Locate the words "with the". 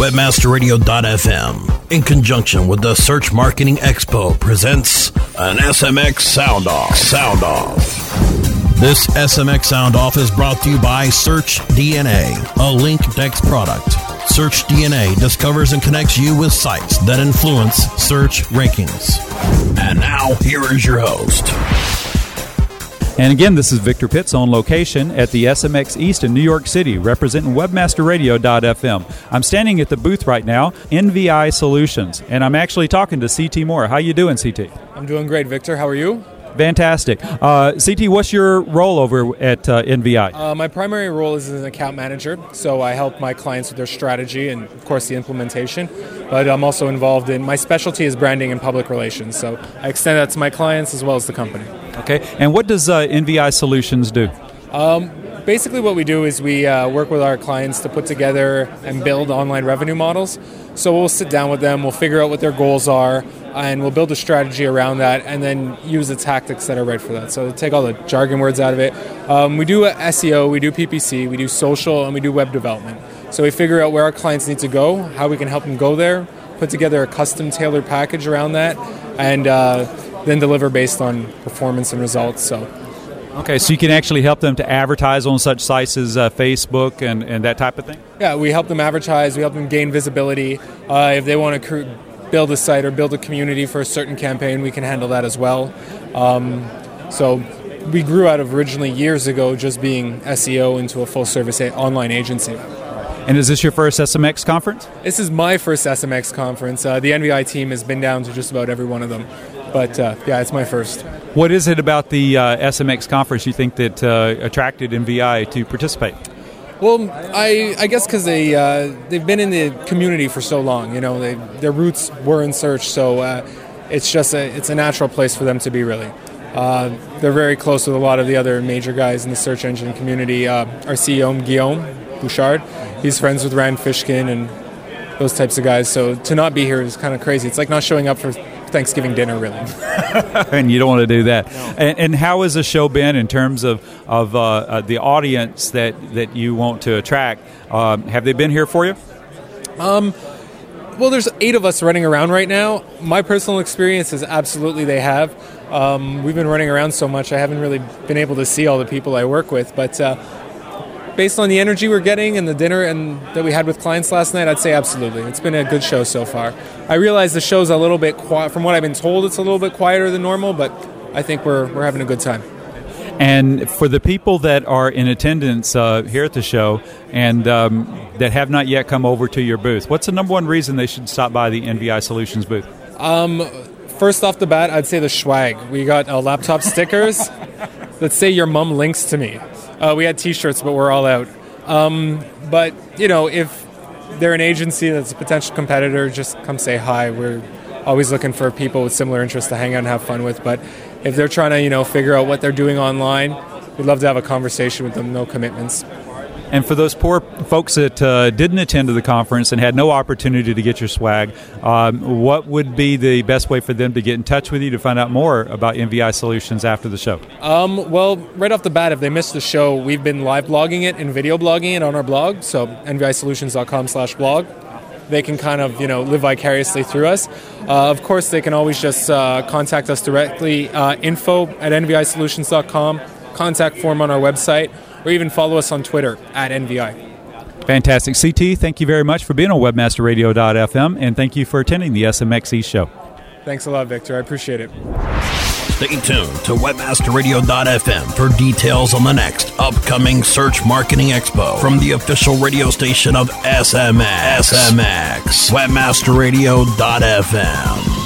2.66-2.94